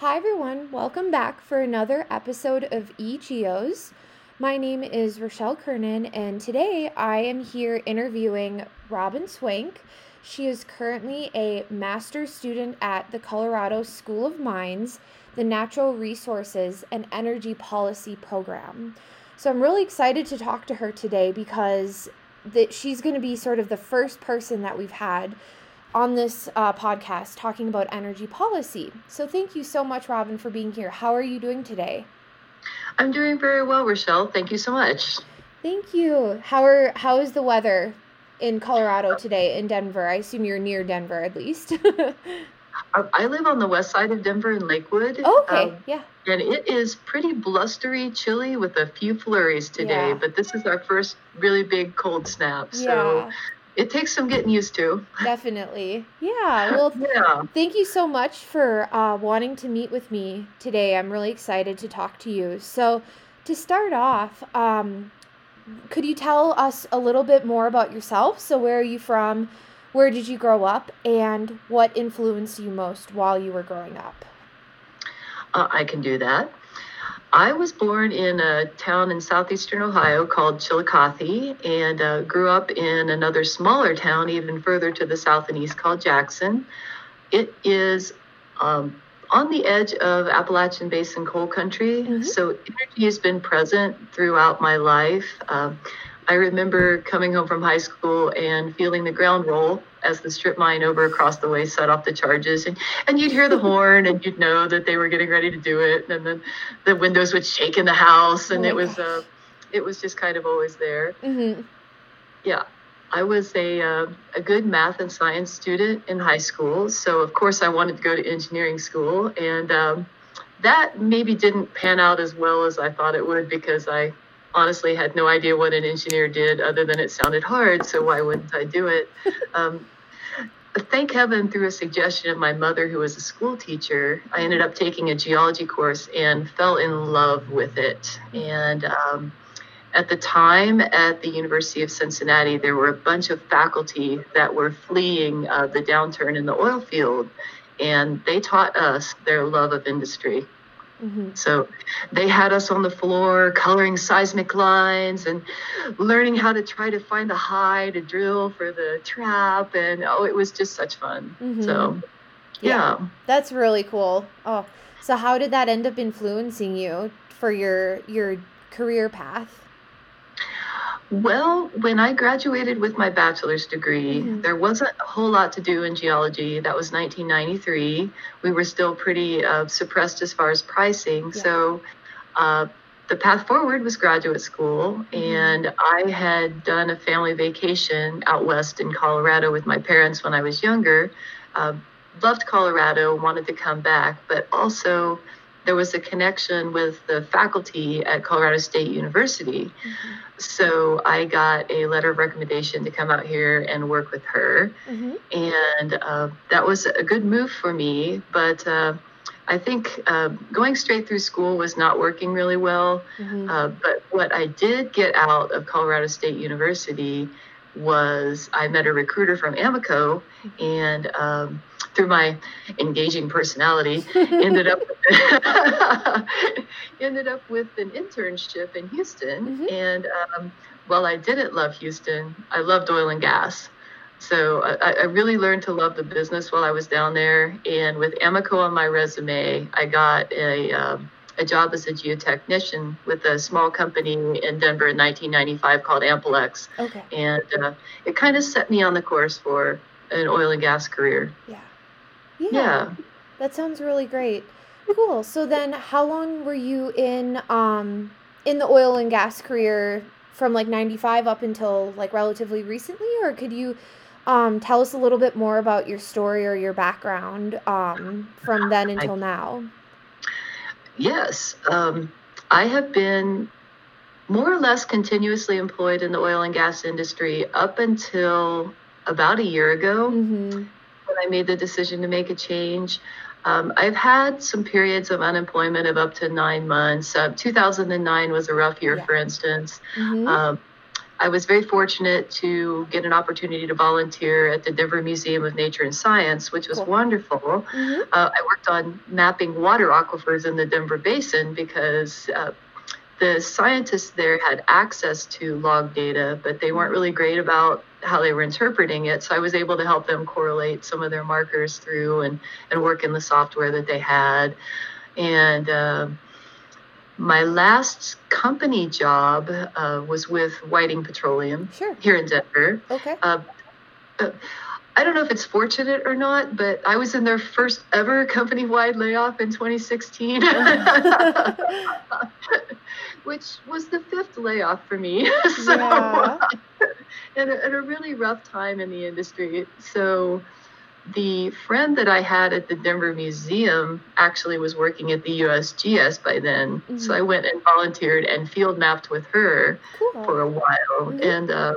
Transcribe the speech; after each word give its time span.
Hi, 0.00 0.16
everyone. 0.16 0.70
Welcome 0.72 1.10
back 1.10 1.42
for 1.42 1.60
another 1.60 2.06
episode 2.08 2.64
of 2.72 2.96
eGeos. 2.96 3.92
My 4.38 4.56
name 4.56 4.82
is 4.82 5.20
Rochelle 5.20 5.54
Kernan, 5.54 6.06
and 6.06 6.40
today 6.40 6.90
I 6.96 7.18
am 7.18 7.44
here 7.44 7.82
interviewing 7.84 8.64
Robin 8.88 9.28
Swank. 9.28 9.82
She 10.22 10.46
is 10.46 10.64
currently 10.64 11.30
a 11.34 11.66
master's 11.68 12.32
student 12.32 12.78
at 12.80 13.10
the 13.10 13.18
Colorado 13.18 13.82
School 13.82 14.24
of 14.24 14.40
Mines, 14.40 15.00
the 15.36 15.44
Natural 15.44 15.92
Resources 15.92 16.82
and 16.90 17.06
Energy 17.12 17.52
Policy 17.52 18.16
Program. 18.16 18.96
So 19.36 19.50
I'm 19.50 19.60
really 19.60 19.82
excited 19.82 20.24
to 20.28 20.38
talk 20.38 20.64
to 20.68 20.76
her 20.76 20.90
today 20.92 21.30
because 21.30 22.08
that 22.46 22.72
she's 22.72 23.02
going 23.02 23.16
to 23.16 23.20
be 23.20 23.36
sort 23.36 23.58
of 23.58 23.68
the 23.68 23.76
first 23.76 24.18
person 24.18 24.62
that 24.62 24.78
we've 24.78 24.92
had 24.92 25.36
on 25.94 26.14
this 26.14 26.48
uh, 26.54 26.72
podcast 26.72 27.36
talking 27.36 27.68
about 27.68 27.86
energy 27.90 28.26
policy. 28.26 28.92
So 29.08 29.26
thank 29.26 29.56
you 29.56 29.64
so 29.64 29.82
much, 29.82 30.08
Robin, 30.08 30.38
for 30.38 30.50
being 30.50 30.72
here. 30.72 30.90
How 30.90 31.14
are 31.14 31.22
you 31.22 31.40
doing 31.40 31.64
today? 31.64 32.04
I'm 32.98 33.10
doing 33.10 33.38
very 33.38 33.64
well, 33.64 33.84
Rochelle. 33.84 34.28
Thank 34.28 34.50
you 34.50 34.58
so 34.58 34.72
much. 34.72 35.18
Thank 35.62 35.94
you. 35.94 36.40
How 36.44 36.64
are 36.64 36.92
how 36.96 37.18
is 37.18 37.32
the 37.32 37.42
weather 37.42 37.94
in 38.40 38.60
Colorado 38.60 39.16
today 39.16 39.58
in 39.58 39.66
Denver? 39.66 40.06
I 40.06 40.14
assume 40.14 40.44
you're 40.44 40.58
near 40.58 40.84
Denver 40.84 41.22
at 41.22 41.34
least. 41.34 41.72
I 42.94 43.26
live 43.26 43.46
on 43.46 43.58
the 43.58 43.66
west 43.68 43.90
side 43.90 44.10
of 44.10 44.22
Denver 44.22 44.52
in 44.52 44.66
Lakewood. 44.66 45.20
Oh, 45.24 45.42
okay, 45.42 45.70
um, 45.70 45.84
yeah. 45.86 46.02
And 46.26 46.40
it 46.40 46.68
is 46.68 46.94
pretty 46.94 47.32
blustery, 47.32 48.10
chilly 48.10 48.56
with 48.56 48.76
a 48.76 48.86
few 48.86 49.14
flurries 49.14 49.68
today, 49.68 50.08
yeah. 50.08 50.14
but 50.14 50.34
this 50.34 50.54
is 50.54 50.64
our 50.64 50.78
first 50.78 51.16
really 51.38 51.62
big 51.62 51.94
cold 51.96 52.26
snap. 52.26 52.74
So 52.74 53.18
yeah 53.18 53.30
it 53.76 53.90
takes 53.90 54.14
some 54.14 54.28
getting 54.28 54.50
used 54.50 54.74
to. 54.74 55.04
Definitely. 55.22 56.04
Yeah. 56.20 56.72
Well, 56.72 56.92
yeah. 57.14 57.42
thank 57.54 57.74
you 57.74 57.84
so 57.84 58.06
much 58.06 58.38
for 58.38 58.92
uh, 58.94 59.16
wanting 59.16 59.56
to 59.56 59.68
meet 59.68 59.90
with 59.90 60.10
me 60.10 60.46
today. 60.58 60.96
I'm 60.96 61.10
really 61.10 61.30
excited 61.30 61.78
to 61.78 61.88
talk 61.88 62.18
to 62.20 62.30
you. 62.30 62.58
So, 62.58 63.02
to 63.44 63.54
start 63.54 63.92
off, 63.92 64.44
um, 64.54 65.10
could 65.88 66.04
you 66.04 66.14
tell 66.14 66.52
us 66.58 66.86
a 66.92 66.98
little 66.98 67.24
bit 67.24 67.44
more 67.44 67.66
about 67.66 67.92
yourself? 67.92 68.38
So, 68.38 68.58
where 68.58 68.78
are 68.78 68.82
you 68.82 68.98
from? 68.98 69.48
Where 69.92 70.10
did 70.10 70.28
you 70.28 70.38
grow 70.38 70.64
up? 70.64 70.92
And 71.04 71.58
what 71.68 71.96
influenced 71.96 72.58
you 72.58 72.70
most 72.70 73.14
while 73.14 73.38
you 73.38 73.52
were 73.52 73.62
growing 73.62 73.96
up? 73.96 74.24
Uh, 75.54 75.68
I 75.70 75.84
can 75.84 76.00
do 76.00 76.18
that. 76.18 76.52
I 77.32 77.52
was 77.52 77.72
born 77.72 78.12
in 78.12 78.40
a 78.40 78.66
town 78.76 79.10
in 79.10 79.20
southeastern 79.20 79.82
Ohio 79.82 80.26
called 80.26 80.60
Chillicothe 80.60 81.56
and 81.64 82.00
uh, 82.00 82.22
grew 82.22 82.48
up 82.48 82.70
in 82.70 83.10
another 83.10 83.44
smaller 83.44 83.94
town 83.94 84.28
even 84.28 84.60
further 84.62 84.90
to 84.92 85.06
the 85.06 85.16
south 85.16 85.48
and 85.48 85.58
east 85.58 85.76
called 85.76 86.00
Jackson. 86.00 86.66
It 87.30 87.54
is 87.62 88.12
um, 88.60 89.00
on 89.30 89.50
the 89.50 89.64
edge 89.64 89.94
of 89.94 90.26
Appalachian 90.26 90.88
Basin 90.88 91.24
coal 91.24 91.46
country, 91.46 92.02
mm-hmm. 92.02 92.22
so 92.22 92.50
energy 92.50 93.04
has 93.04 93.18
been 93.18 93.40
present 93.40 93.96
throughout 94.12 94.60
my 94.60 94.76
life. 94.76 95.26
Uh, 95.48 95.72
I 96.30 96.34
remember 96.34 97.02
coming 97.02 97.34
home 97.34 97.48
from 97.48 97.60
high 97.60 97.78
school 97.78 98.32
and 98.36 98.72
feeling 98.76 99.02
the 99.02 99.10
ground 99.10 99.46
roll 99.46 99.82
as 100.04 100.20
the 100.20 100.30
strip 100.30 100.56
mine 100.56 100.84
over 100.84 101.04
across 101.04 101.38
the 101.38 101.48
way 101.48 101.66
set 101.66 101.90
off 101.90 102.04
the 102.04 102.12
charges. 102.12 102.66
And, 102.66 102.78
and 103.08 103.18
you'd 103.18 103.32
hear 103.32 103.48
the 103.48 103.58
horn 103.66 104.06
and 104.06 104.24
you'd 104.24 104.38
know 104.38 104.68
that 104.68 104.86
they 104.86 104.96
were 104.96 105.08
getting 105.08 105.28
ready 105.28 105.50
to 105.50 105.56
do 105.56 105.80
it. 105.80 106.08
And 106.08 106.24
then 106.24 106.40
the 106.84 106.94
windows 106.94 107.34
would 107.34 107.44
shake 107.44 107.78
in 107.78 107.84
the 107.84 107.92
house 107.92 108.52
and 108.52 108.64
oh 108.64 108.68
it 108.68 108.76
was 108.76 108.96
uh, 108.96 109.22
it 109.72 109.84
was 109.84 110.00
just 110.00 110.16
kind 110.16 110.36
of 110.36 110.46
always 110.46 110.76
there. 110.76 111.14
Mm-hmm. 111.14 111.62
yeah. 112.44 112.62
I 113.12 113.24
was 113.24 113.52
a, 113.56 113.82
uh, 113.82 114.06
a 114.36 114.40
good 114.40 114.64
math 114.64 115.00
and 115.00 115.10
science 115.10 115.50
student 115.50 116.08
in 116.08 116.20
high 116.20 116.38
school. 116.38 116.88
So 116.88 117.22
of 117.22 117.34
course 117.34 117.60
i 117.60 117.68
wanted 117.68 117.96
to 117.96 118.02
go 118.04 118.14
to 118.14 118.24
engineering 118.24 118.78
school. 118.78 119.32
And 119.36 119.72
um, 119.72 120.06
that 120.62 121.00
maybe 121.00 121.34
didn't 121.34 121.74
pan 121.74 121.98
out 121.98 122.20
as 122.20 122.36
well 122.36 122.64
as 122.64 122.78
i 122.78 122.90
thought 122.90 123.14
it 123.14 123.26
would 123.26 123.48
because 123.48 123.88
i 123.88 124.12
honestly 124.54 124.94
had 124.94 125.14
no 125.14 125.26
idea 125.26 125.56
what 125.56 125.72
an 125.72 125.84
engineer 125.84 126.28
did 126.28 126.60
other 126.60 126.84
than 126.84 126.98
it 126.98 127.10
sounded 127.10 127.42
hard, 127.42 127.84
so 127.84 128.04
why 128.04 128.20
wouldn't 128.20 128.54
I 128.54 128.64
do 128.64 128.86
it? 128.86 129.08
Um, 129.52 129.84
thank 130.74 131.10
heaven 131.10 131.50
through 131.50 131.66
a 131.66 131.70
suggestion 131.70 132.30
of 132.30 132.38
my 132.38 132.52
mother 132.52 132.88
who 132.88 132.98
was 132.98 133.16
a 133.16 133.20
school 133.20 133.56
teacher 133.56 134.22
i 134.32 134.40
ended 134.40 134.60
up 134.60 134.74
taking 134.74 135.10
a 135.10 135.14
geology 135.14 135.66
course 135.66 136.08
and 136.16 136.48
fell 136.50 136.76
in 136.76 137.12
love 137.12 137.50
with 137.50 137.76
it 137.76 138.20
and 138.34 138.84
um, 138.84 139.32
at 139.94 140.08
the 140.08 140.16
time 140.16 140.80
at 140.80 141.20
the 141.22 141.28
university 141.28 141.82
of 141.82 141.90
cincinnati 141.90 142.56
there 142.56 142.76
were 142.76 142.88
a 142.88 142.96
bunch 142.96 143.30
of 143.30 143.42
faculty 143.42 144.20
that 144.34 144.54
were 144.54 144.70
fleeing 144.70 145.48
uh, 145.48 145.66
the 145.66 145.82
downturn 145.82 146.36
in 146.36 146.46
the 146.46 146.54
oil 146.54 146.80
field 146.80 147.28
and 147.80 148.22
they 148.24 148.38
taught 148.38 148.76
us 148.76 149.14
their 149.24 149.44
love 149.44 149.72
of 149.72 149.86
industry 149.86 150.46
Mm-hmm. 151.02 151.34
So 151.34 151.68
they 152.12 152.28
had 152.28 152.52
us 152.52 152.70
on 152.70 152.82
the 152.82 152.90
floor 152.90 153.52
coloring 153.52 153.96
seismic 153.96 154.54
lines 154.54 155.26
and 155.26 155.42
learning 155.98 156.36
how 156.36 156.52
to 156.52 156.62
try 156.62 156.90
to 156.90 157.00
find 157.00 157.30
the 157.30 157.34
high 157.34 157.90
to 157.90 158.00
drill 158.00 158.50
for 158.50 158.72
the 158.72 159.00
trap. 159.04 159.74
And 159.74 160.04
oh, 160.04 160.24
it 160.24 160.34
was 160.34 160.50
just 160.52 160.74
such 160.74 160.96
fun. 160.96 161.36
Mm-hmm. 161.40 161.62
So, 161.62 162.00
yeah. 162.60 162.98
yeah. 162.98 163.06
That's 163.26 163.52
really 163.52 163.82
cool. 163.82 164.26
Oh, 164.44 164.66
so 165.00 165.16
how 165.16 165.38
did 165.38 165.50
that 165.50 165.68
end 165.68 165.86
up 165.86 165.98
influencing 165.98 166.76
you 166.76 167.10
for 167.28 167.50
your 167.50 168.00
your 168.06 168.36
career 168.70 169.08
path? 169.08 169.64
Well, 171.10 171.68
when 171.80 171.98
I 171.98 172.12
graduated 172.12 172.78
with 172.78 172.96
my 172.96 173.10
bachelor's 173.10 173.66
degree, 173.66 174.20
mm-hmm. 174.20 174.42
there 174.42 174.54
wasn't 174.54 174.92
a 175.00 175.04
whole 175.04 175.28
lot 175.28 175.52
to 175.54 175.60
do 175.60 175.82
in 175.82 175.96
geology. 175.96 176.60
That 176.60 176.76
was 176.76 176.92
1993. 176.92 178.10
We 178.42 178.52
were 178.52 178.62
still 178.62 178.94
pretty 178.94 179.44
uh, 179.44 179.66
suppressed 179.66 180.22
as 180.22 180.32
far 180.32 180.50
as 180.50 180.62
pricing. 180.62 181.32
Yeah. 181.34 181.42
So 181.42 181.80
uh, 182.36 182.66
the 183.08 183.16
path 183.16 183.48
forward 183.48 183.82
was 183.82 183.96
graduate 183.96 184.40
school. 184.40 185.04
Mm-hmm. 185.12 185.16
And 185.16 185.74
I 185.78 186.08
had 186.08 186.62
done 186.62 186.90
a 186.90 186.96
family 186.96 187.32
vacation 187.34 188.22
out 188.28 188.46
west 188.46 188.78
in 188.78 188.92
Colorado 188.92 189.50
with 189.50 189.66
my 189.66 189.78
parents 189.78 190.22
when 190.22 190.32
I 190.32 190.42
was 190.42 190.62
younger. 190.62 191.10
Uh, 191.56 191.74
loved 192.22 192.46
Colorado, 192.46 193.20
wanted 193.20 193.48
to 193.48 193.52
come 193.52 193.80
back, 193.80 194.18
but 194.28 194.46
also 194.52 195.18
there 195.70 195.76
was 195.76 195.94
a 195.94 196.00
connection 196.00 196.72
with 196.72 197.06
the 197.06 197.22
faculty 197.30 198.04
at 198.04 198.24
Colorado 198.24 198.58
State 198.58 198.90
University. 198.90 199.66
Mm-hmm. 199.66 200.08
So 200.36 201.00
I 201.06 201.26
got 201.26 201.70
a 201.70 201.86
letter 201.86 202.10
of 202.10 202.18
recommendation 202.18 202.82
to 202.86 202.90
come 202.90 203.08
out 203.08 203.24
here 203.24 203.60
and 203.60 203.88
work 203.88 204.10
with 204.10 204.24
her. 204.24 204.72
Mm-hmm. 204.88 205.12
And 205.30 205.94
uh, 206.02 206.30
that 206.50 206.66
was 206.66 206.86
a 206.86 207.04
good 207.04 207.24
move 207.24 207.52
for 207.52 207.72
me. 207.72 208.20
But 208.32 208.66
uh, 208.66 208.94
I 209.46 209.58
think 209.58 210.00
uh, 210.08 210.30
going 210.50 210.74
straight 210.74 211.06
through 211.06 211.20
school 211.20 211.56
was 211.56 211.76
not 211.76 212.00
working 212.00 212.32
really 212.32 212.56
well. 212.56 213.00
Mm-hmm. 213.18 213.78
But 213.80 214.02
what 214.10 214.34
I 214.34 214.48
did 214.48 214.92
get 214.92 215.14
out 215.14 215.52
of 215.52 215.66
Colorado 215.66 216.08
State 216.08 216.36
University 216.36 217.28
was 217.76 218.50
I 218.52 218.66
met 218.66 218.88
a 218.88 218.92
recruiter 218.92 219.36
from 219.36 219.54
Amoco 219.54 220.20
and 220.58 221.14
um, 221.14 221.62
through 221.94 222.06
my 222.06 222.36
engaging 222.78 223.28
personality 223.28 224.04
ended 224.14 224.66
up 224.66 224.80
ended 227.00 227.26
up 227.28 227.48
with 227.50 227.66
an 227.78 227.90
internship 227.90 228.76
in 228.76 228.88
Houston 228.88 229.46
mm-hmm. 229.46 229.66
and 229.70 230.06
um, 230.06 230.52
while 230.86 231.06
I 231.06 231.16
didn't 231.16 231.54
love 231.54 231.76
Houston 231.76 232.34
I 232.50 232.60
loved 232.60 232.90
oil 232.90 233.08
and 233.08 233.20
gas 233.20 233.68
so 234.18 234.62
I, 234.62 234.92
I, 234.92 235.04
really 235.04 235.38
learned 235.38 235.62
to 235.62 235.72
love 235.72 235.96
the 235.96 236.02
business 236.02 236.52
while 236.52 236.62
I 236.62 236.70
was 236.70 236.86
down 236.86 237.14
there 237.14 237.58
and 237.64 237.96
with 237.96 238.14
Amoco 238.16 238.58
on 238.58 238.74
my 238.74 238.86
resume 238.86 239.66
I 239.72 239.86
got 239.86 240.30
a 240.32 240.72
um, 240.72 241.10
a 241.40 241.44
job 241.44 241.72
as 241.72 241.86
a 241.86 241.92
geotechnician 241.92 242.96
with 243.06 243.24
a 243.24 243.38
small 243.38 243.70
company 243.70 244.12
in 244.12 244.58
Denver 244.58 244.88
in 244.88 244.96
1995 244.98 245.82
called 245.82 246.02
Amplex. 246.02 246.68
Okay. 246.78 247.02
And 247.12 247.42
uh, 247.62 247.72
it 248.04 248.14
kind 248.14 248.36
of 248.36 248.44
set 248.44 248.70
me 248.70 248.82
on 248.82 248.92
the 248.92 249.00
course 249.00 249.38
for 249.38 249.80
an 250.10 250.28
oil 250.28 250.50
and 250.50 250.60
gas 250.60 250.86
career. 250.86 251.32
Yeah. 251.48 251.60
Yeah. 252.40 252.50
Yeah. 252.50 252.94
That 253.38 253.54
sounds 253.54 253.80
really 253.80 254.06
great. 254.06 254.44
Cool. 254.94 255.22
So 255.22 255.46
then 255.46 255.72
how 255.72 256.04
long 256.04 256.44
were 256.44 256.54
you 256.54 256.90
in 256.90 257.40
um 257.48 258.10
in 258.44 258.58
the 258.58 258.66
oil 258.66 258.96
and 258.96 259.10
gas 259.10 259.40
career 259.40 260.04
from 260.32 260.52
like 260.52 260.66
95 260.66 261.26
up 261.26 261.42
until 261.42 261.92
like 261.96 262.12
relatively 262.12 262.62
recently 262.62 263.08
or 263.22 263.32
could 263.32 263.52
you 263.52 263.76
um, 264.26 264.60
tell 264.60 264.80
us 264.80 264.92
a 264.92 264.98
little 264.98 265.18
bit 265.18 265.36
more 265.36 265.58
about 265.58 265.88
your 265.88 265.98
story 265.98 266.46
or 266.46 266.54
your 266.54 266.72
background 266.72 267.60
um, 267.66 268.28
from 268.42 268.68
then 268.68 268.90
until 268.90 269.14
I, 269.14 269.18
now? 269.18 269.64
Yes. 270.96 271.56
Um, 271.70 272.12
I 272.50 272.66
have 272.66 272.92
been 272.92 273.50
more 274.28 274.52
or 274.52 274.58
less 274.58 274.84
continuously 274.84 275.56
employed 275.56 276.02
in 276.02 276.12
the 276.12 276.18
oil 276.18 276.42
and 276.42 276.54
gas 276.54 276.84
industry 276.84 277.46
up 277.54 277.78
until 277.78 278.72
about 279.06 279.40
a 279.40 279.44
year 279.44 279.72
ago 279.72 280.10
mm-hmm. 280.10 280.64
When 281.10 281.26
I 281.26 281.28
made 281.28 281.46
the 281.46 281.56
decision 281.56 282.02
to 282.02 282.08
make 282.08 282.30
a 282.30 282.34
change. 282.34 283.00
Um, 283.44 283.72
I've 283.76 283.96
had 283.96 284.42
some 284.42 284.64
periods 284.64 285.10
of 285.10 285.20
unemployment 285.22 285.86
of 285.86 285.96
up 285.96 286.14
to 286.16 286.28
nine 286.28 286.68
months. 286.68 287.16
Uh, 287.16 287.32
2009 287.36 288.32
was 288.32 288.48
a 288.48 288.54
rough 288.54 288.82
year, 288.82 288.96
yeah. 288.98 289.04
for 289.04 289.14
instance. 289.14 289.80
Mm-hmm. 289.96 290.28
Um, 290.28 290.60
I 291.18 291.28
was 291.28 291.44
very 291.44 291.62
fortunate 291.62 292.30
to 292.42 292.86
get 292.90 293.04
an 293.04 293.12
opportunity 293.12 293.66
to 293.66 293.74
volunteer 293.74 294.52
at 294.52 294.64
the 294.64 294.72
Denver 294.72 295.02
Museum 295.02 295.44
of 295.44 295.54
Nature 295.54 295.82
and 295.82 295.94
Science, 295.94 296.50
which 296.50 296.66
was 296.68 296.78
Cool. 296.78 296.86
wonderful. 296.86 297.66
Mhm. 297.72 298.02
Uh, 298.10 298.30
I 298.34 298.42
worked 298.46 298.68
on 298.68 299.00
mapping 299.06 299.60
water 299.60 299.88
aquifers 299.88 300.46
in 300.46 300.56
the 300.56 300.64
Denver 300.64 300.96
Basin 300.96 301.52
because 301.52 302.30
uh, 302.34 302.52
the 303.18 303.38
scientists 303.38 304.10
there 304.10 304.38
had 304.38 304.64
access 304.66 305.26
to 305.26 305.56
log 305.56 305.94
data, 305.94 306.38
but 306.42 306.58
they 306.60 306.72
weren't 306.72 306.90
really 306.90 307.10
great 307.12 307.38
about 307.38 307.84
how 308.02 308.22
they 308.22 308.32
were 308.32 308.42
interpreting 308.42 309.06
it. 309.06 309.22
So 309.22 309.34
I 309.34 309.38
was 309.38 309.54
able 309.54 309.76
to 309.76 309.84
help 309.84 310.06
them 310.06 310.26
correlate 310.26 310.84
some 310.84 311.02
of 311.02 311.10
their 311.10 311.24
markers 311.24 311.78
through 311.78 312.22
and, 312.22 312.40
and 312.70 312.82
work 312.82 313.04
in 313.04 313.12
the 313.12 313.20
software 313.20 313.72
that 313.72 313.86
they 313.86 313.98
had. 313.98 314.56
And 315.16 315.68
um 315.70 316.18
my 317.20 317.42
last 317.42 318.16
company 318.30 318.88
job 318.88 319.50
uh, 319.50 320.02
was 320.08 320.26
with 320.26 320.54
Whiting 320.64 321.04
Petroleum 321.04 321.70
Sure. 321.70 321.94
here 322.00 322.16
in 322.16 322.24
Denver. 322.24 322.82
Okay. 322.90 323.14
Uh, 323.22 323.42
uh, 324.18 324.30
I 324.96 325.04
don't 325.04 325.14
know 325.14 325.22
if 325.22 325.30
it's 325.30 325.44
fortunate 325.44 326.02
or 326.06 326.16
not, 326.16 326.56
but 326.56 326.80
I 326.86 326.96
was 326.96 327.14
in 327.14 327.24
their 327.24 327.38
first 327.38 327.84
ever 327.92 328.24
company 328.24 328.64
wide 328.64 328.96
layoff 328.96 329.38
in 329.38 329.50
2016, 329.50 330.40
which 333.24 333.58
was 333.66 333.90
the 333.90 334.02
fifth 334.10 334.38
layoff 334.38 334.88
for 334.88 334.98
me. 334.98 335.30
so, 335.56 335.76
Yeah. 335.76 336.38
And, 337.36 337.50
a, 337.50 337.64
and 337.64 337.74
a 337.74 337.80
really 337.82 338.14
rough 338.14 338.42
time 338.44 338.80
in 338.80 338.90
the 338.90 339.06
industry. 339.06 339.66
So, 339.78 340.42
the 341.14 341.50
friend 341.66 341.96
that 341.96 342.08
I 342.08 342.20
had 342.20 342.52
at 342.52 342.68
the 342.68 342.76
Denver 342.76 343.14
Museum 343.14 344.00
actually 344.18 344.58
was 344.58 344.76
working 344.76 345.12
at 345.12 345.22
the 345.24 345.40
USGS 345.40 346.22
by 346.22 346.38
then. 346.40 346.82
So 346.98 347.12
Mhm. 347.12 347.16
I 347.16 347.22
went 347.22 347.46
and 347.46 347.62
volunteered 347.64 348.24
and 348.26 348.48
field 348.48 348.78
mapped 348.78 349.10
with 349.10 349.24
her 349.32 349.80
Cool. 349.98 350.24
for 350.24 350.40
a 350.42 350.46
while. 350.48 351.00
Mhm. 351.12 351.24
And 351.24 351.50
uh, 351.50 351.74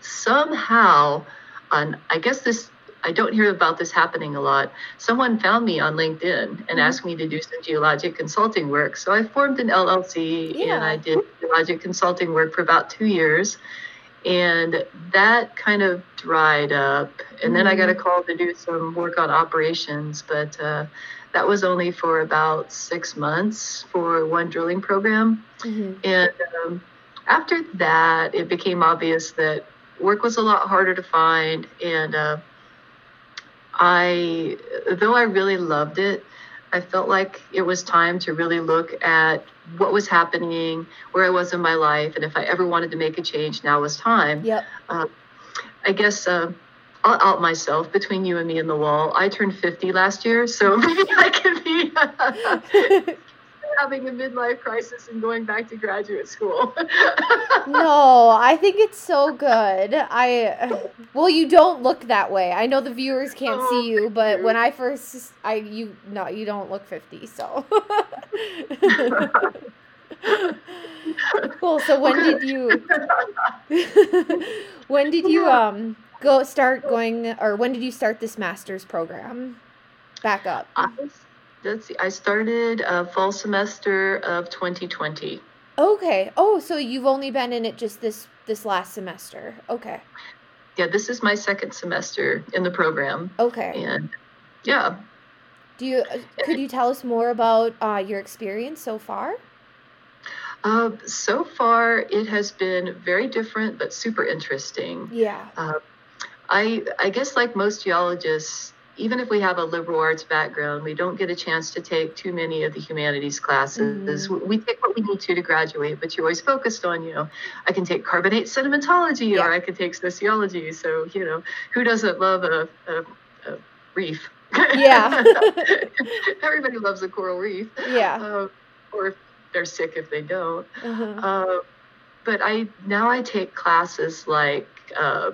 somehow, 0.00 1.24
on 1.70 1.96
I 2.10 2.18
guess 2.18 2.40
this, 2.42 2.70
I 3.04 3.12
don't 3.12 3.32
hear 3.32 3.48
about 3.50 3.78
this 3.78 3.92
happening 3.92 4.34
a 4.34 4.40
lot. 4.40 4.72
Someone 4.98 5.38
found 5.38 5.64
me 5.64 5.78
on 5.78 5.94
LinkedIn 5.94 6.64
and 6.68 6.78
Mhm. 6.78 6.82
asked 6.82 7.04
me 7.04 7.14
to 7.16 7.28
do 7.28 7.40
some 7.40 7.62
geologic 7.62 8.16
consulting 8.16 8.68
work. 8.68 8.96
So 8.96 9.12
I 9.12 9.22
formed 9.22 9.60
an 9.60 9.70
LLC 9.70 10.52
Yeah. 10.56 10.74
and 10.74 10.84
I 10.84 10.96
did 10.96 11.20
geologic 11.40 11.80
consulting 11.80 12.32
work 12.34 12.52
for 12.54 12.62
about 12.62 12.90
two 12.90 13.06
years. 13.06 13.56
And 14.26 14.84
that 15.12 15.56
kind 15.56 15.82
of 15.82 16.02
dried 16.16 16.72
up. 16.72 17.22
And 17.42 17.54
then 17.56 17.66
I 17.68 17.76
got 17.76 17.90
a 17.90 17.94
Mhm. 17.94 17.98
call 17.98 18.24
to 18.24 18.36
do 18.36 18.54
some 18.56 18.94
work 18.94 19.18
on 19.18 19.30
operations, 19.30 20.22
but 20.22 20.58
uh, 20.60 20.86
that 21.34 21.46
was 21.48 21.64
only 21.64 21.92
for 21.92 22.20
about 22.20 22.72
six 22.72 23.16
months 23.16 23.84
for 23.92 24.26
one 24.26 24.50
drilling 24.50 24.82
program. 24.82 25.44
Mhm. 25.64 26.00
And 26.04 26.30
um, 26.66 26.82
after 27.28 27.60
that, 27.74 28.34
it 28.34 28.48
became 28.48 28.82
obvious 28.82 29.32
that 29.34 29.66
work 30.00 30.22
was 30.22 30.36
a 30.38 30.42
lot 30.42 30.68
harder 30.68 30.94
to 30.94 31.02
find. 31.02 31.66
And 31.84 32.14
uh, 32.14 32.38
I, 33.74 34.58
though 35.00 35.14
I 35.14 35.22
really 35.22 35.56
loved 35.58 35.98
it, 35.98 36.26
I 36.76 36.80
felt 36.82 37.08
like 37.08 37.40
it 37.52 37.62
was 37.62 37.82
time 37.82 38.18
to 38.20 38.34
really 38.34 38.60
look 38.60 39.02
at 39.02 39.42
what 39.78 39.94
was 39.94 40.06
happening, 40.06 40.86
where 41.12 41.24
I 41.24 41.30
was 41.30 41.54
in 41.54 41.60
my 41.60 41.74
life, 41.74 42.16
and 42.16 42.24
if 42.24 42.36
I 42.36 42.42
ever 42.42 42.66
wanted 42.66 42.90
to 42.90 42.98
make 42.98 43.16
a 43.16 43.22
change, 43.22 43.64
now 43.64 43.80
was 43.80 43.96
time. 43.96 44.44
Yep. 44.44 44.62
I 45.86 45.92
guess 45.92 46.26
uh, 46.26 46.52
I'll 47.02 47.18
out 47.22 47.40
myself 47.40 47.90
between 47.92 48.24
you 48.24 48.36
and 48.36 48.46
me 48.46 48.58
and 48.58 48.68
the 48.68 48.76
wall. 48.76 49.12
I 49.16 49.28
turned 49.28 49.56
50 49.56 49.92
last 49.92 50.24
year, 50.24 50.46
so 50.46 50.76
maybe 50.76 51.08
I 51.16 51.30
can 51.30 51.64
be 51.64 53.16
having 53.78 54.08
a 54.08 54.12
midlife 54.12 54.60
crisis 54.60 55.08
and 55.08 55.20
going 55.20 55.44
back 55.44 55.68
to 55.68 55.76
graduate 55.76 56.28
school. 56.28 56.74
no, 57.66 58.30
I 58.30 58.56
think 58.60 58.76
it's 58.78 58.98
so 58.98 59.32
good. 59.32 59.94
I 59.94 60.88
well, 61.14 61.28
you 61.28 61.48
don't 61.48 61.82
look 61.82 62.06
that 62.08 62.30
way. 62.30 62.52
I 62.52 62.66
know 62.66 62.80
the 62.80 62.92
viewers 62.92 63.34
can't 63.34 63.60
Oh, 63.60 63.70
see 63.70 63.90
you, 63.90 64.10
but 64.10 64.38
you. 64.38 64.44
when 64.44 64.56
I 64.56 64.70
first 64.70 65.32
I 65.44 65.54
you 65.56 65.96
no, 66.08 66.28
you 66.28 66.44
don't 66.44 66.70
look 66.70 66.86
50, 66.86 67.26
so. 67.26 67.64
cool. 71.60 71.80
So 71.80 72.00
when 72.00 72.16
did 72.22 72.42
you 72.42 72.82
when 74.88 75.10
did 75.10 75.28
you 75.28 75.46
um 75.46 75.96
go 76.20 76.42
start 76.42 76.82
going 76.82 77.34
or 77.40 77.56
when 77.56 77.72
did 77.72 77.82
you 77.82 77.90
start 77.92 78.20
this 78.20 78.38
master's 78.38 78.84
program? 78.84 79.60
Back 80.22 80.46
up. 80.46 80.66
I, 80.76 80.88
let's 81.64 81.86
see, 81.86 81.96
I 81.98 82.08
started 82.08 82.82
uh, 82.82 83.04
fall 83.06 83.32
semester 83.32 84.16
of 84.18 84.50
2020. 84.50 85.40
Okay. 85.78 86.30
Oh, 86.36 86.58
so 86.58 86.76
you've 86.76 87.06
only 87.06 87.30
been 87.30 87.52
in 87.52 87.64
it 87.64 87.76
just 87.76 88.00
this 88.00 88.28
this 88.46 88.64
last 88.64 88.94
semester. 88.94 89.54
Okay. 89.68 90.00
Yeah, 90.76 90.86
this 90.86 91.08
is 91.08 91.22
my 91.22 91.34
second 91.34 91.72
semester 91.72 92.44
in 92.54 92.62
the 92.62 92.70
program. 92.70 93.30
Okay. 93.38 93.72
And 93.84 94.10
yeah, 94.64 94.96
Do 95.78 95.86
you 95.86 95.98
uh, 96.10 96.18
could 96.44 96.58
you 96.58 96.68
tell 96.68 96.88
us 96.88 97.04
more 97.04 97.30
about 97.30 97.74
uh, 97.80 98.02
your 98.06 98.20
experience 98.20 98.80
so 98.80 98.98
far? 98.98 99.34
uh, 100.64 100.90
so 101.06 101.44
far 101.44 101.98
it 101.98 102.26
has 102.26 102.50
been 102.52 102.94
very 103.04 103.28
different 103.28 103.78
but 103.78 103.92
super 103.92 104.24
interesting. 104.24 105.08
Yeah. 105.12 105.46
I 106.48 106.84
I 106.98 107.10
guess 107.10 107.36
like 107.36 107.54
most 107.56 107.84
geologists, 107.84 108.72
even 108.98 109.20
if 109.20 109.28
we 109.28 109.40
have 109.40 109.58
a 109.58 109.64
liberal 109.64 110.00
arts 110.00 110.24
background, 110.24 110.82
we 110.82 110.94
don't 110.94 111.16
get 111.16 111.28
a 111.30 111.34
chance 111.34 111.70
to 111.72 111.80
take 111.80 112.16
too 112.16 112.32
many 112.32 112.64
of 112.64 112.72
the 112.72 112.80
humanities 112.80 113.38
classes. 113.38 114.28
Mhm. 114.28 114.46
We 114.46 114.58
take 114.58 114.82
what 114.82 114.96
we 114.96 115.02
need 115.02 115.20
to 115.20 115.34
to 115.34 115.42
graduate, 115.42 116.00
but 116.00 116.16
you're 116.16 116.24
always 116.24 116.40
focused 116.40 116.84
on, 116.84 117.02
you 117.02 117.14
know, 117.14 117.28
I 117.66 117.72
can 117.72 117.84
take 117.84 118.04
carbonate 118.04 118.46
sedimentology 118.46 119.34
Yeah. 119.34 119.46
or 119.46 119.52
I 119.52 119.60
can 119.60 119.74
take 119.74 119.94
sociology. 119.94 120.72
So, 120.72 121.06
you 121.12 121.24
know, 121.24 121.42
who 121.74 121.84
doesn't 121.84 122.18
love 122.20 122.44
a, 122.44 122.68
a, 122.88 122.92
a 123.50 123.58
reef? 123.94 124.28
Yeah. 124.74 125.22
Everybody 126.42 126.78
loves 126.78 127.02
a 127.02 127.08
coral 127.08 127.38
reef. 127.38 127.68
Yeah. 127.88 128.16
Uh, 128.16 128.48
or 128.92 129.08
if 129.08 129.14
they're 129.52 129.64
sick 129.66 129.92
if 129.96 130.08
they 130.10 130.22
don't. 130.22 130.66
Uh-huh. 130.82 131.04
Uh, 131.04 131.58
but 132.24 132.40
I 132.42 132.66
now 132.86 133.10
I 133.10 133.22
take 133.22 133.54
classes 133.54 134.26
like 134.26 134.66
uh, 134.98 135.32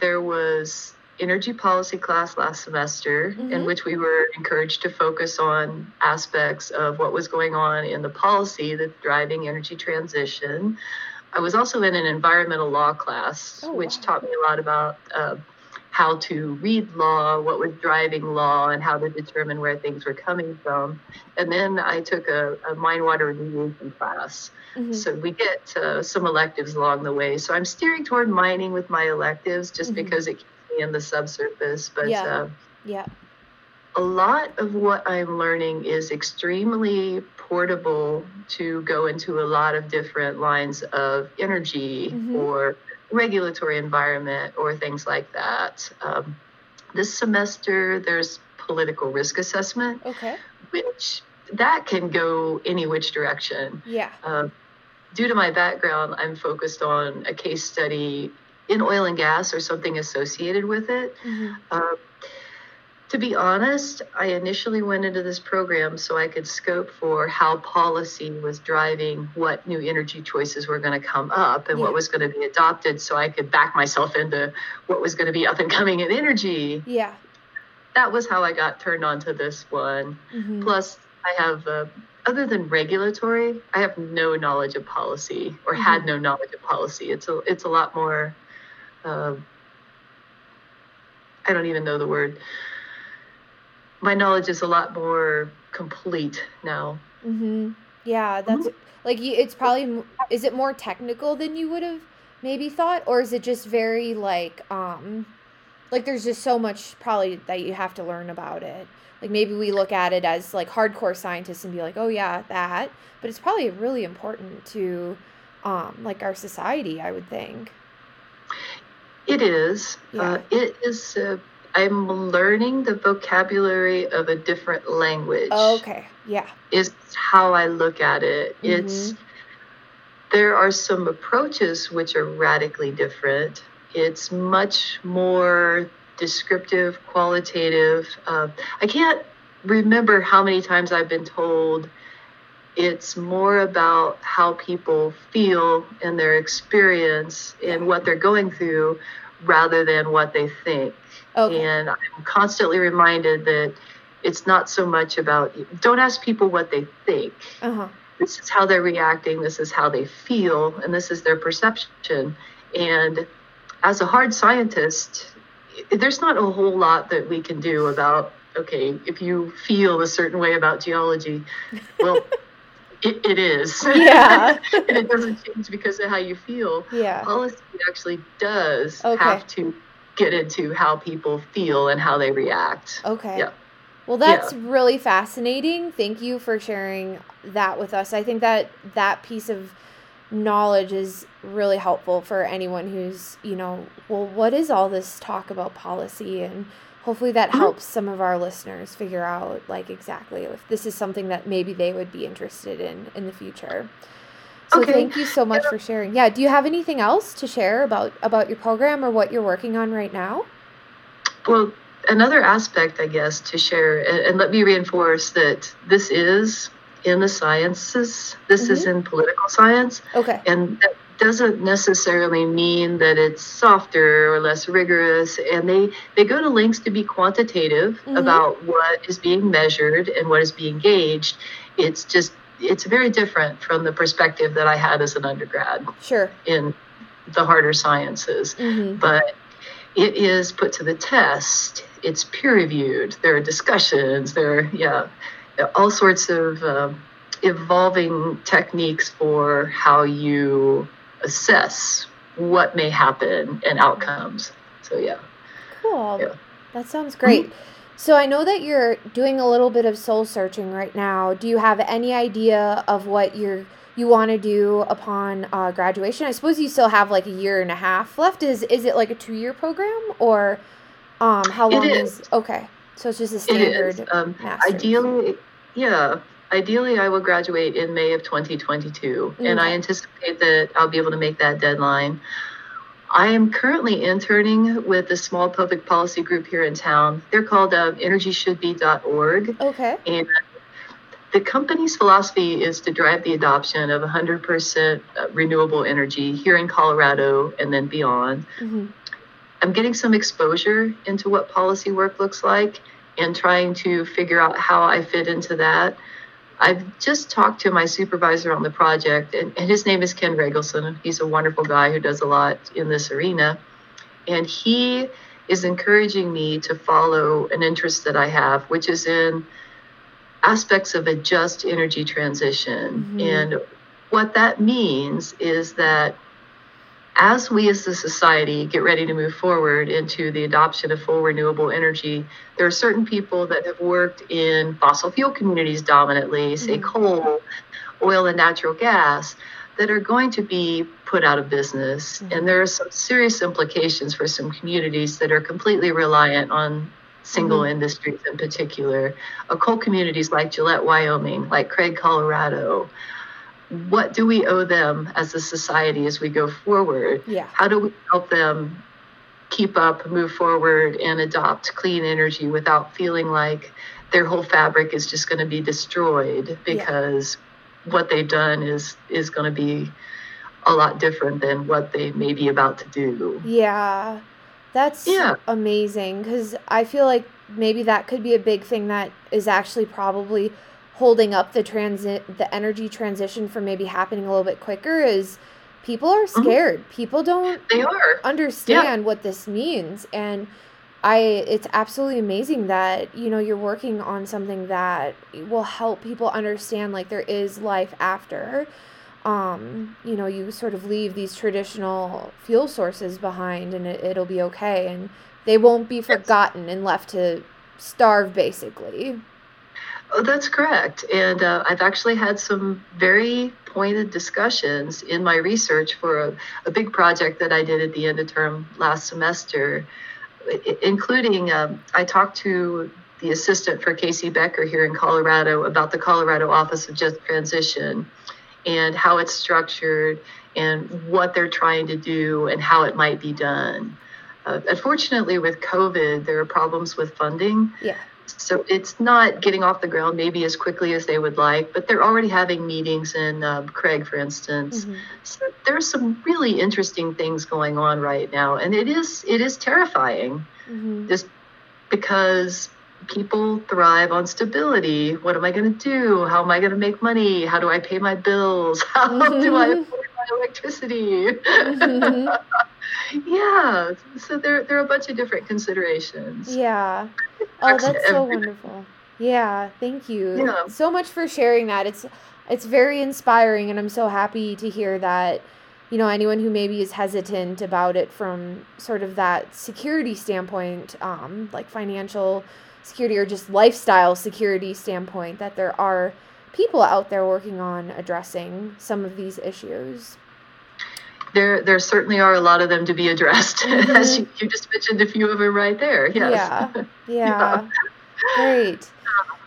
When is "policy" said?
1.52-1.98, 8.10-8.74, 67.58-68.30, 84.86-85.54, 86.62-87.10, 177.22-177.56, 195.74-196.42, 285.86-286.22, 301.48-301.92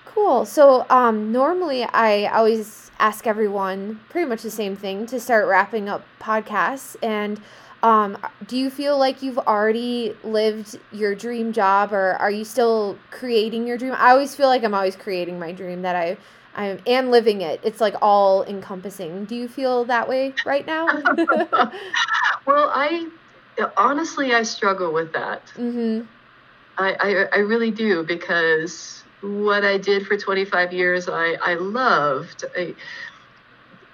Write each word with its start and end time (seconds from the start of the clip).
Cool. 0.05 0.45
So 0.45 0.85
um 0.89 1.31
normally 1.31 1.83
i 1.83 2.25
always 2.27 2.85
ask 2.99 3.27
everyone 3.27 3.99
pretty 4.09 4.27
much 4.27 4.41
the 4.41 4.49
same 4.49 4.75
thing 4.75 5.05
to 5.05 5.19
start 5.19 5.47
wrapping 5.47 5.89
up 5.89 6.05
podcasts 6.19 6.95
and 7.03 7.39
um, 7.85 8.17
do 8.47 8.57
you 8.57 8.71
feel 8.71 8.97
like 8.97 9.21
you've 9.21 9.37
already 9.37 10.15
lived 10.23 10.79
your 10.91 11.13
dream 11.13 11.53
job 11.53 11.93
or 11.93 12.13
are 12.13 12.31
you 12.31 12.43
still 12.43 12.97
creating 13.11 13.67
your 13.67 13.77
dream? 13.77 13.93
I 13.95 14.09
always 14.09 14.35
feel 14.35 14.47
like 14.47 14.63
I'm 14.63 14.73
always 14.73 14.95
creating 14.95 15.37
my 15.37 15.51
dream 15.51 15.83
that 15.83 15.95
I 15.95 16.17
I 16.55 16.65
am 16.65 16.79
and 16.87 17.11
living 17.11 17.41
it. 17.41 17.59
It's 17.63 17.79
like 17.79 17.93
all 18.01 18.43
encompassing. 18.45 19.25
Do 19.25 19.35
you 19.35 19.47
feel 19.47 19.85
that 19.85 20.09
way 20.09 20.33
right 20.47 20.65
now? 20.65 20.87
well, 22.47 22.71
I 22.73 23.07
honestly 23.77 24.33
I 24.33 24.41
struggle 24.41 24.91
with 24.91 25.13
that. 25.13 25.45
Mm-hmm. 25.55 26.07
I, 26.79 26.95
I 26.99 27.25
I 27.33 27.37
really 27.37 27.69
do 27.69 28.03
because 28.03 29.03
what 29.21 29.63
I 29.63 29.77
did 29.77 30.07
for 30.07 30.17
25 30.17 30.73
years 30.73 31.07
I 31.07 31.35
I 31.39 31.53
loved. 31.53 32.45
I, 32.57 32.73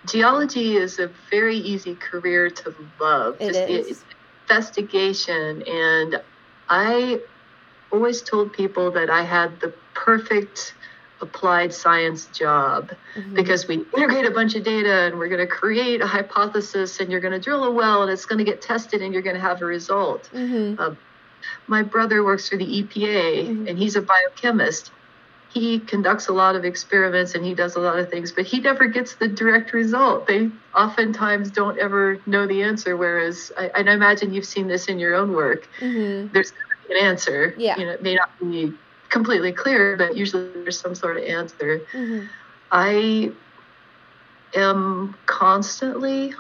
geology 0.06 0.76
is 0.76 1.00
a 1.00 1.10
very 1.30 1.58
easy 1.58 1.96
career 1.96 2.50
to 2.50 2.76
love. 3.00 3.38
It 3.40 3.54
Just, 3.54 3.90
is. 3.90 4.04
Investigation. 4.50 5.64
And 5.68 6.22
I 6.70 7.22
always 7.92 8.22
told 8.22 8.54
people 8.54 8.92
that 8.92 9.10
I 9.10 9.24
had 9.24 9.60
the 9.60 9.74
perfect 9.94 10.74
applied 11.22 11.74
science 11.74 12.26
job 12.28 12.92
mm-hmm. 13.16 13.36
because 13.36 13.68
we 13.68 13.86
integrate 13.96 14.26
a 14.26 14.32
bunch 14.32 14.56
of 14.56 14.64
data 14.64 15.04
and 15.04 15.20
we're 15.20 15.28
going 15.28 15.40
to 15.40 15.48
create 15.48 16.02
a 16.02 16.08
hypothesis 16.08 17.00
and 17.00 17.12
you're 17.12 17.22
going 17.22 17.34
to 17.34 17.40
drill 17.40 17.64
a 17.64 17.72
well 17.72 18.02
and 18.02 18.12
it's 18.12 18.26
going 18.26 18.40
to 18.40 18.44
get 18.44 18.62
tested 18.62 19.02
and 19.02 19.14
you're 19.14 19.22
going 19.22 19.36
to 19.36 19.42
have 19.42 19.62
a 19.62 19.66
result. 19.66 20.30
Mm-hmm. 20.34 20.82
Uh, 20.82 20.96
my 21.68 21.84
brother 21.84 22.24
works 22.24 22.50
for 22.50 22.58
the 22.58 22.66
EPA 22.66 23.48
mm-hmm. 23.48 23.68
and 23.68 23.78
he's 23.78 23.96
a 23.96 24.02
biochemist 24.02 24.92
he 25.54 25.80
conducts 25.80 26.30
a 26.30 26.34
lot 26.34 26.56
of 26.56 26.64
experiments 26.64 27.36
and 27.36 27.44
he 27.44 27.54
does 27.54 27.76
a 27.76 27.80
lot 27.80 28.00
of 28.00 28.10
things, 28.10 28.32
but 28.32 28.46
he 28.46 28.62
never 28.62 28.88
gets 28.88 29.16
the 29.16 29.28
direct 29.28 29.74
result. 29.74 30.26
They 30.26 30.50
oftentimes 30.74 31.52
don't 31.52 31.78
ever 31.78 32.20
know 32.26 32.48
the 32.48 32.62
answer. 32.62 32.96
Whereas, 32.96 33.52
I, 33.58 33.70
and 33.76 33.90
I 33.90 33.94
imagine 33.94 34.34
you've 34.34 34.46
seen 34.46 34.68
this 34.68 34.88
in 34.88 34.98
your 34.98 35.14
own 35.14 35.34
work. 35.34 35.68
Mm-hmm. 35.80 36.32
There's 36.34 36.54
an 36.90 36.98
answer. 37.06 37.54
Yeah. 37.58 37.78
You 37.78 37.86
know, 37.86 37.92
it 37.92 38.02
may 38.02 38.16
not 38.16 38.30
be 38.40 38.74
completely 39.10 39.52
clear, 39.52 39.98
but 39.98 40.16
usually 40.16 40.50
there's 40.64 40.80
some 40.80 40.96
sort 40.96 41.18
of 41.18 41.24
answer. 41.24 41.82
Mm-hmm. 41.92 42.28
I 42.72 43.32
am 44.56 45.18
constantly 45.26 46.34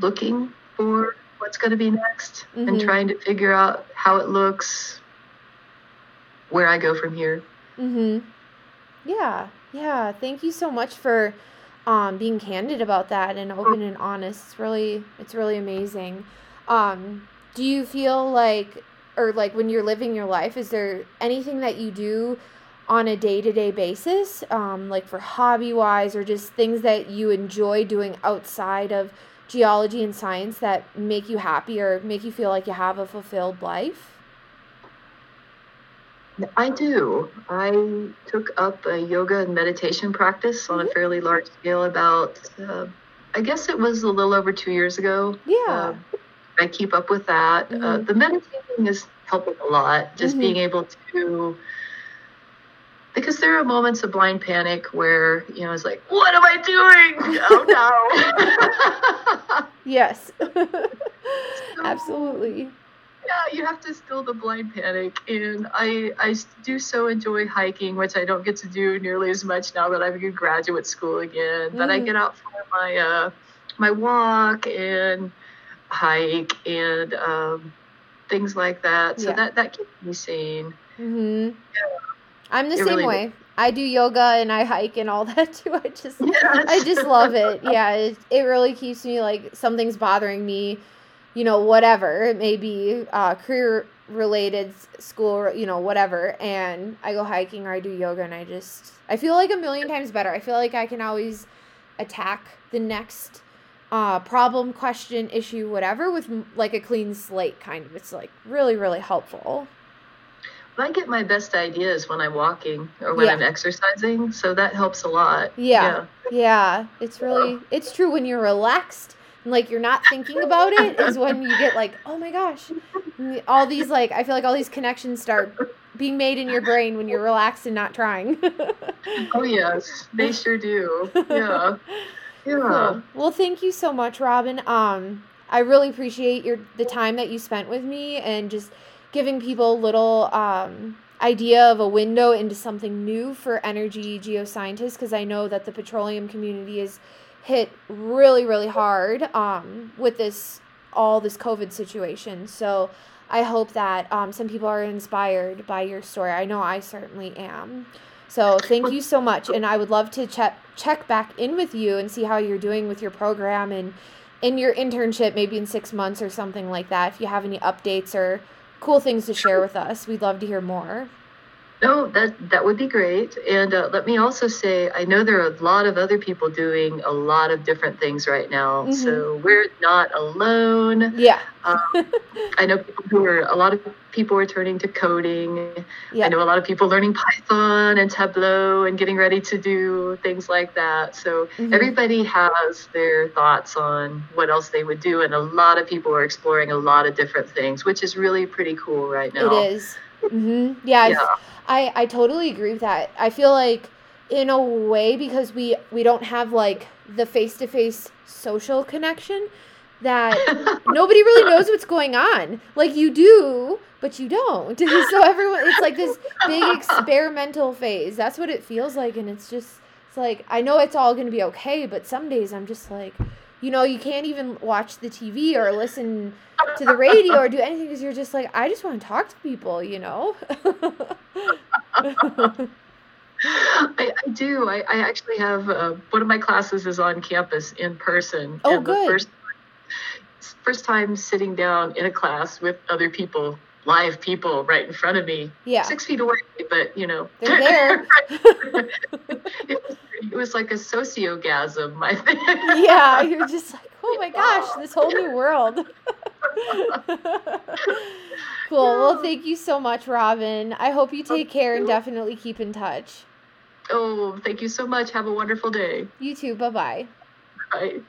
looking 0.00 0.50
for 0.74 1.16
what's 1.36 1.58
going 1.58 1.72
to 1.72 1.76
be 1.76 1.90
next 1.90 2.46
mm-hmm. 2.56 2.68
and 2.68 2.80
trying 2.80 3.08
to 3.08 3.18
figure 3.18 3.52
out 3.52 3.84
how 3.94 4.16
it 4.16 4.30
looks, 4.30 5.00
where 6.48 6.66
I 6.66 6.78
go 6.78 6.98
from 6.98 7.14
here. 7.14 7.42
Mm-hmm. 7.78 8.26
Yeah, 9.04 9.48
yeah. 9.72 10.12
Thank 10.12 10.42
you 10.42 10.52
so 10.52 10.70
much 10.70 10.94
for 10.94 11.34
um, 11.86 12.16
being 12.18 12.38
candid 12.38 12.80
about 12.80 13.08
that 13.10 13.36
and 13.36 13.52
open 13.52 13.82
and 13.82 13.96
honest. 13.98 14.44
It's 14.46 14.58
really, 14.58 15.04
it's 15.18 15.34
really 15.34 15.56
amazing. 15.58 16.24
Um, 16.68 17.28
do 17.54 17.62
you 17.62 17.84
feel 17.84 18.30
like, 18.30 18.82
or 19.16 19.32
like 19.32 19.54
when 19.54 19.68
you're 19.68 19.82
living 19.82 20.14
your 20.14 20.24
life, 20.26 20.56
is 20.56 20.70
there 20.70 21.04
anything 21.20 21.60
that 21.60 21.76
you 21.76 21.90
do 21.90 22.38
on 22.88 23.08
a 23.08 23.16
day 23.16 23.40
to 23.40 23.52
day 23.52 23.70
basis, 23.70 24.44
um, 24.50 24.88
like 24.88 25.06
for 25.06 25.18
hobby 25.18 25.72
wise, 25.72 26.16
or 26.16 26.24
just 26.24 26.52
things 26.52 26.82
that 26.82 27.08
you 27.10 27.30
enjoy 27.30 27.84
doing 27.84 28.16
outside 28.24 28.92
of 28.92 29.12
geology 29.48 30.02
and 30.02 30.14
science 30.14 30.58
that 30.58 30.84
make 30.98 31.28
you 31.28 31.38
happy 31.38 31.80
or 31.80 32.00
make 32.00 32.24
you 32.24 32.32
feel 32.32 32.50
like 32.50 32.66
you 32.66 32.72
have 32.72 32.98
a 32.98 33.06
fulfilled 33.06 33.60
life? 33.62 34.13
I 36.56 36.70
do. 36.70 37.28
I 37.48 38.08
took 38.26 38.50
up 38.56 38.84
a 38.86 38.98
yoga 38.98 39.40
and 39.40 39.54
meditation 39.54 40.12
practice 40.12 40.68
on 40.68 40.78
mm-hmm. 40.78 40.88
a 40.88 40.92
fairly 40.92 41.20
large 41.20 41.46
scale 41.46 41.84
about, 41.84 42.38
uh, 42.58 42.86
I 43.34 43.40
guess 43.40 43.68
it 43.68 43.78
was 43.78 44.02
a 44.02 44.08
little 44.08 44.34
over 44.34 44.52
two 44.52 44.72
years 44.72 44.98
ago. 44.98 45.38
Yeah. 45.46 45.66
Uh, 45.68 45.94
I 46.58 46.66
keep 46.66 46.92
up 46.92 47.10
with 47.10 47.26
that. 47.26 47.66
Uh, 47.66 47.74
mm-hmm. 47.74 47.84
Uh, 47.84 47.98
the 47.98 48.14
meditating 48.14 48.86
is 48.86 49.06
helping 49.26 49.54
a 49.60 49.70
lot, 49.70 50.16
just 50.16 50.34
mm-hmm. 50.34 50.40
being 50.40 50.56
able 50.56 50.88
to, 51.12 51.56
because 53.14 53.38
there 53.38 53.58
are 53.58 53.64
moments 53.64 54.02
of 54.02 54.10
blind 54.10 54.40
panic 54.40 54.86
where, 54.86 55.44
you 55.52 55.60
know, 55.60 55.72
it's 55.72 55.84
like, 55.84 56.02
what 56.08 56.34
am 56.34 56.44
I 56.44 56.56
doing? 56.62 57.38
Oh 57.50 57.64
no. 59.54 59.66
yes. 59.84 60.32
Absolutely 61.84 62.70
yeah, 63.26 63.56
you 63.56 63.64
have 63.64 63.80
to 63.82 63.94
still 63.94 64.22
the 64.22 64.34
blind 64.34 64.74
panic. 64.74 65.18
And 65.28 65.68
I, 65.72 66.12
I 66.18 66.34
do 66.62 66.78
so 66.78 67.08
enjoy 67.08 67.46
hiking, 67.46 67.96
which 67.96 68.16
I 68.16 68.24
don't 68.24 68.44
get 68.44 68.56
to 68.56 68.68
do 68.68 68.98
nearly 68.98 69.30
as 69.30 69.44
much 69.44 69.74
now 69.74 69.88
that 69.90 70.02
I'm 70.02 70.14
in 70.22 70.32
graduate 70.32 70.86
school 70.86 71.20
again. 71.20 71.70
Mm. 71.70 71.78
But 71.78 71.90
I 71.90 72.00
mm. 72.00 72.04
get 72.04 72.16
out 72.16 72.36
for 72.36 72.50
my, 72.72 72.96
uh, 72.96 73.30
my 73.78 73.90
walk 73.90 74.66
and 74.66 75.32
hike 75.88 76.54
and 76.66 77.14
um, 77.14 77.72
things 78.28 78.56
like 78.56 78.82
that. 78.82 79.20
So 79.20 79.30
yeah. 79.30 79.36
that, 79.36 79.54
that 79.54 79.76
keeps 79.76 79.90
me 80.02 80.12
sane. 80.12 80.74
Mm-hmm. 80.98 81.48
Yeah. 81.48 81.54
I'm 82.50 82.68
the 82.68 82.74
it 82.74 82.78
same 82.78 82.86
really 82.86 83.06
way. 83.06 83.32
I 83.56 83.70
do 83.70 83.80
yoga 83.80 84.20
and 84.20 84.50
I 84.52 84.64
hike 84.64 84.96
and 84.96 85.08
all 85.08 85.24
that 85.36 85.52
too. 85.52 85.74
I 85.74 85.88
just 85.88 86.20
yes. 86.20 86.64
I 86.68 86.84
just 86.84 87.06
love 87.06 87.34
it. 87.34 87.60
Yeah, 87.62 87.92
it, 87.92 88.18
it 88.30 88.40
really 88.42 88.74
keeps 88.74 89.04
me 89.04 89.20
like 89.20 89.54
something's 89.54 89.96
bothering 89.96 90.44
me 90.44 90.78
you 91.34 91.44
know, 91.44 91.60
whatever 91.60 92.24
it 92.24 92.38
may 92.38 92.56
be, 92.56 93.04
uh, 93.12 93.34
career 93.34 93.86
related, 94.08 94.72
school, 94.98 95.52
you 95.52 95.66
know, 95.66 95.78
whatever. 95.78 96.36
And 96.40 96.96
I 97.02 97.12
go 97.12 97.24
hiking 97.24 97.66
or 97.66 97.72
I 97.72 97.80
do 97.80 97.90
yoga 97.90 98.22
and 98.22 98.34
I 98.34 98.44
just, 98.44 98.92
I 99.08 99.16
feel 99.16 99.34
like 99.34 99.52
a 99.52 99.56
million 99.56 99.88
times 99.88 100.10
better. 100.10 100.30
I 100.30 100.40
feel 100.40 100.54
like 100.54 100.74
I 100.74 100.86
can 100.86 101.00
always 101.00 101.46
attack 101.98 102.46
the 102.70 102.78
next 102.78 103.42
uh, 103.90 104.20
problem, 104.20 104.72
question, 104.72 105.30
issue, 105.30 105.70
whatever 105.70 106.10
with 106.10 106.28
like 106.56 106.74
a 106.74 106.80
clean 106.80 107.14
slate 107.14 107.60
kind 107.60 107.84
of. 107.86 107.94
It's 107.96 108.12
like 108.12 108.30
really, 108.44 108.76
really 108.76 109.00
helpful. 109.00 109.66
I 110.76 110.90
get 110.90 111.08
my 111.08 111.22
best 111.22 111.54
ideas 111.54 112.08
when 112.08 112.20
I'm 112.20 112.34
walking 112.34 112.88
or 113.00 113.14
when 113.14 113.26
Yeah. 113.26 113.34
I'm 113.34 113.42
exercising, 113.42 114.32
so 114.32 114.54
that 114.54 114.74
helps 114.74 115.04
a 115.04 115.08
lot. 115.08 115.52
Yeah. 115.56 116.06
Yeah, 116.32 116.86
it's 117.00 117.20
really 117.20 117.60
it's 117.70 117.92
true 117.92 118.10
when 118.10 118.24
you're 118.24 118.40
relaxed 118.40 119.16
like 119.44 119.70
you're 119.70 119.80
not 119.80 120.08
thinking 120.08 120.42
about 120.42 120.72
it 120.72 120.98
is 120.98 121.18
when 121.18 121.42
you 121.42 121.56
get 121.56 121.74
like, 121.74 121.98
"Oh 122.06 122.18
my 122.18 122.30
gosh." 122.30 122.72
All 123.46 123.66
these 123.66 123.88
like 123.88 124.10
I 124.12 124.24
feel 124.24 124.34
like 124.34 124.44
all 124.44 124.54
these 124.54 124.68
connections 124.68 125.22
start 125.22 125.54
being 125.96 126.16
made 126.16 126.38
in 126.38 126.48
your 126.48 126.60
brain 126.62 126.96
when 126.96 127.08
you're 127.08 127.22
relaxed 127.22 127.66
and 127.66 127.74
not 127.74 127.94
trying. 127.94 128.38
Oh 129.34 129.42
yes, 129.44 130.08
they 130.14 130.32
sure 130.32 130.58
do. 130.58 131.10
Yeah. 131.30 131.76
Yeah. 132.46 132.58
Cool. 132.58 133.02
Well, 133.14 133.30
thank 133.30 133.62
you 133.62 133.72
so 133.72 133.90
much, 133.90 134.20
Robin. 134.20 134.60
Um, 134.66 135.24
I 135.48 135.60
really 135.60 135.88
appreciate 135.88 136.44
your 136.44 136.58
the 136.76 136.84
time 136.84 137.16
that 137.16 137.30
you 137.30 137.38
spent 137.38 137.70
with 137.70 137.82
me 137.82 138.16
and 138.18 138.50
just 138.50 138.70
giving 139.12 139.40
people 139.40 139.72
a 139.72 139.80
little 139.80 140.28
um, 140.32 140.98
idea 141.22 141.64
of 141.64 141.80
a 141.80 141.88
window 141.88 142.32
into 142.32 142.54
something 142.54 143.04
new 143.04 143.32
for 143.32 143.64
energy 143.64 144.18
geoscientists 144.18 144.92
because 144.92 145.12
I 145.14 145.24
know 145.24 145.48
that 145.48 145.64
the 145.64 145.72
petroleum 145.72 146.28
community 146.28 146.80
is 146.80 146.98
hit 147.44 147.70
really, 147.88 148.44
really 148.44 148.68
hard 148.68 149.22
um, 149.34 149.92
with 149.98 150.16
this 150.18 150.60
all 150.92 151.20
this 151.20 151.36
COVID 151.36 151.72
situation. 151.72 152.46
So 152.46 152.90
I 153.28 153.42
hope 153.42 153.72
that 153.72 154.10
um, 154.12 154.32
some 154.32 154.48
people 154.48 154.68
are 154.68 154.82
inspired 154.82 155.66
by 155.66 155.82
your 155.82 156.02
story. 156.02 156.30
I 156.30 156.44
know 156.44 156.62
I 156.62 156.80
certainly 156.80 157.36
am. 157.36 157.86
So 158.28 158.58
thank 158.58 158.90
you 158.90 159.00
so 159.00 159.20
much, 159.20 159.48
and 159.48 159.64
I 159.64 159.76
would 159.76 159.90
love 159.90 160.10
to 160.12 160.26
check 160.26 160.58
check 160.74 161.06
back 161.06 161.38
in 161.38 161.54
with 161.56 161.74
you 161.74 161.98
and 161.98 162.10
see 162.10 162.24
how 162.24 162.38
you're 162.38 162.58
doing 162.58 162.88
with 162.88 163.00
your 163.00 163.10
program 163.10 163.70
and 163.70 163.94
in 164.42 164.58
your 164.58 164.74
internship, 164.74 165.34
maybe 165.34 165.56
in 165.56 165.66
six 165.66 165.92
months 165.92 166.20
or 166.20 166.30
something 166.30 166.68
like 166.68 166.88
that. 166.88 167.14
If 167.14 167.20
you 167.20 167.26
have 167.26 167.44
any 167.44 167.58
updates 167.58 168.14
or 168.14 168.40
cool 168.80 169.00
things 169.00 169.26
to 169.26 169.34
share 169.34 169.60
with 169.60 169.76
us, 169.76 170.06
we'd 170.06 170.22
love 170.22 170.40
to 170.40 170.46
hear 170.46 170.60
more. 170.60 171.08
No, 171.84 172.06
that 172.16 172.30
that 172.52 172.64
would 172.64 172.78
be 172.78 172.86
great. 172.88 173.36
And 173.58 173.74
uh, 173.74 173.90
let 173.92 174.06
me 174.06 174.16
also 174.16 174.46
say, 174.48 174.90
I 175.00 175.04
know 175.04 175.22
there 175.22 175.38
are 175.42 175.50
a 175.54 175.62
lot 175.72 175.84
of 175.84 175.98
other 175.98 176.16
people 176.18 176.48
doing 176.48 177.02
a 177.04 177.10
lot 177.32 177.50
of 177.50 177.58
different 177.70 178.00
things 178.00 178.26
right 178.26 178.48
now, 178.60 178.70
Mhm. 178.86 178.94
so 179.04 179.12
we're 179.44 179.66
not 179.90 180.06
alone. 180.22 181.12
Yeah, 181.28 181.40
Um, 181.64 181.78
I 182.60 182.64
know 182.68 182.78
people 182.78 183.04
who 183.10 183.20
are 183.30 183.40
a 183.40 183.56
lot 183.62 183.74
of 183.74 183.80
people 184.12 184.34
are 184.38 184.46
turning 184.56 184.78
to 184.84 184.88
coding. 184.88 185.50
yeah, 186.12 186.24
I 186.24 186.28
know 186.32 186.40
a 186.46 186.48
lot 186.50 186.56
of 186.56 186.64
people 186.70 186.86
learning 186.88 187.12
Python 187.22 187.98
and 188.00 188.08
Tableau 188.10 188.84
and 188.86 188.96
getting 188.96 189.16
ready 189.24 189.40
to 189.50 189.56
do 189.58 190.16
things 190.22 190.44
like 190.48 190.70
that. 190.82 191.06
So 191.24 191.30
Mhm. 191.58 191.74
everybody 191.76 192.20
has 192.24 192.88
their 192.96 193.28
thoughts 193.36 193.76
on 193.76 194.22
what 194.38 194.48
else 194.54 194.70
they 194.70 194.84
would 194.88 195.00
do, 195.10 195.14
and 195.24 195.34
a 195.34 195.44
lot 195.62 195.76
of 195.80 195.84
people 195.86 196.10
are 196.18 196.24
exploring 196.30 196.70
a 196.72 196.80
lot 196.90 197.04
of 197.08 197.12
different 197.14 197.48
things, 197.58 197.84
which 197.88 198.00
is 198.06 198.16
really 198.24 198.46
pretty 198.56 198.74
cool 198.84 199.04
right 199.20 199.32
now. 199.34 199.50
it 199.50 199.74
is. 199.74 199.84
Hmm 200.30 200.72
Yeah, 200.84 201.00
I- 201.02 201.08
Yeah. 201.10 201.26
I 201.66 201.92
I 201.94 202.06
totally 202.06 202.50
agree 202.50 202.72
with 202.72 202.80
that. 202.80 203.10
I 203.18 203.30
feel 203.30 203.50
like 203.52 203.88
in 204.30 204.50
a 204.50 204.58
way 204.60 205.16
because 205.16 205.52
we 205.54 205.76
we 205.92 206.02
don't 206.02 206.24
have 206.24 206.52
like 206.52 206.86
the 207.06 207.26
face 207.26 207.56
to 207.58 207.66
face 207.66 208.10
social 208.26 208.84
connection 208.84 209.48
that 210.02 210.36
nobody 210.86 211.22
really 211.22 211.44
knows 211.50 211.66
what's 211.68 211.84
going 211.84 212.14
on. 212.14 212.60
Like 212.74 212.94
you 212.96 213.10
do, 213.10 213.78
but 214.00 214.18
you 214.18 214.28
don't. 214.28 214.78
so 215.10 215.22
everyone 215.22 215.60
it's 215.64 215.80
like 215.80 215.96
this 215.96 216.18
big 216.44 216.68
experimental 216.68 217.72
phase. 217.72 218.16
That's 218.16 218.38
what 218.38 218.50
it 218.50 218.62
feels 218.64 218.96
like 218.96 219.16
and 219.16 219.28
it's 219.30 219.48
just 219.48 219.80
it's 220.08 220.16
like 220.16 220.44
I 220.48 220.60
know 220.60 220.78
it's 220.78 220.96
all 220.96 221.14
going 221.14 221.26
to 221.26 221.32
be 221.32 221.42
okay, 221.44 221.86
but 221.86 222.06
some 222.06 222.28
days 222.28 222.52
I'm 222.52 222.66
just 222.66 222.90
like 222.90 223.14
you 223.64 223.70
know, 223.70 223.82
you 223.82 223.98
can't 223.98 224.26
even 224.26 224.58
watch 224.60 224.98
the 224.98 225.08
TV 225.08 225.56
or 225.56 225.72
listen 225.72 226.34
to 226.76 226.84
the 226.84 226.94
radio 226.94 227.38
or 227.38 227.48
do 227.48 227.58
anything 227.58 227.86
because 227.86 228.02
you're 228.02 228.12
just 228.12 228.34
like 228.34 228.54
I 228.54 228.68
just 228.68 228.84
want 228.84 229.00
to 229.00 229.06
talk 229.06 229.30
to 229.30 229.36
people, 229.36 229.82
you 229.82 229.98
know. 229.98 230.36
I, 231.94 232.68
I 233.98 234.30
do. 234.34 234.68
I, 234.68 234.80
I 234.86 235.08
actually 235.08 235.38
have 235.38 235.70
uh, 235.70 235.94
one 236.10 236.20
of 236.20 236.28
my 236.28 236.36
classes 236.36 236.86
is 236.86 237.00
on 237.00 237.22
campus 237.22 237.72
in 237.72 237.96
person. 237.96 238.60
Oh, 238.64 238.76
and 238.76 238.84
good. 238.84 239.06
The 239.06 239.10
first, 239.10 239.28
first 240.62 240.84
time 240.84 241.16
sitting 241.16 241.54
down 241.54 241.96
in 241.96 242.04
a 242.04 242.10
class 242.10 242.60
with 242.60 242.76
other 242.90 243.08
people, 243.08 243.58
live 243.86 244.20
people 244.20 244.64
right 244.64 244.86
in 244.86 244.92
front 244.92 245.16
of 245.16 245.26
me, 245.26 245.50
yeah. 245.64 245.82
six 245.82 246.04
feet 246.04 246.20
away, 246.20 246.36
but 246.70 246.96
you 246.96 247.06
know, 247.06 247.28
They're 247.40 247.58
there. 247.58 248.06
it, 249.68 249.82
was, 249.88 249.96
it 250.22 250.34
was 250.34 250.54
like 250.54 250.70
a 250.70 250.74
sociogasm. 250.74 252.02
I 252.02 252.14
think. 252.14 252.38
yeah, 252.86 253.22
you're 253.22 253.46
just 253.46 253.72
like, 253.72 253.90
oh 254.02 254.16
my 254.18 254.30
gosh, 254.30 254.68
this 254.78 254.94
whole 254.94 255.10
new 255.10 255.32
world. 255.32 255.76
cool. 258.68 258.98
Well, 258.98 259.22
thank 259.22 259.44
you 259.44 259.56
so 259.56 259.80
much, 259.80 260.06
Robin. 260.06 260.72
I 260.74 260.90
hope 260.90 261.12
you 261.12 261.24
oh, 261.28 261.36
take 261.36 261.50
care 261.50 261.76
and 261.76 261.86
definitely 261.86 262.36
keep 262.36 262.60
in 262.60 262.72
touch. 262.72 263.24
Oh, 263.90 264.40
thank 264.44 264.62
you 264.62 264.68
so 264.68 264.86
much. 264.86 265.10
Have 265.10 265.26
a 265.26 265.32
wonderful 265.32 265.70
day. 265.70 266.06
You 266.18 266.34
too. 266.34 266.54
Bye 266.54 266.70
bye. 266.70 267.06
Bye. 267.72 268.00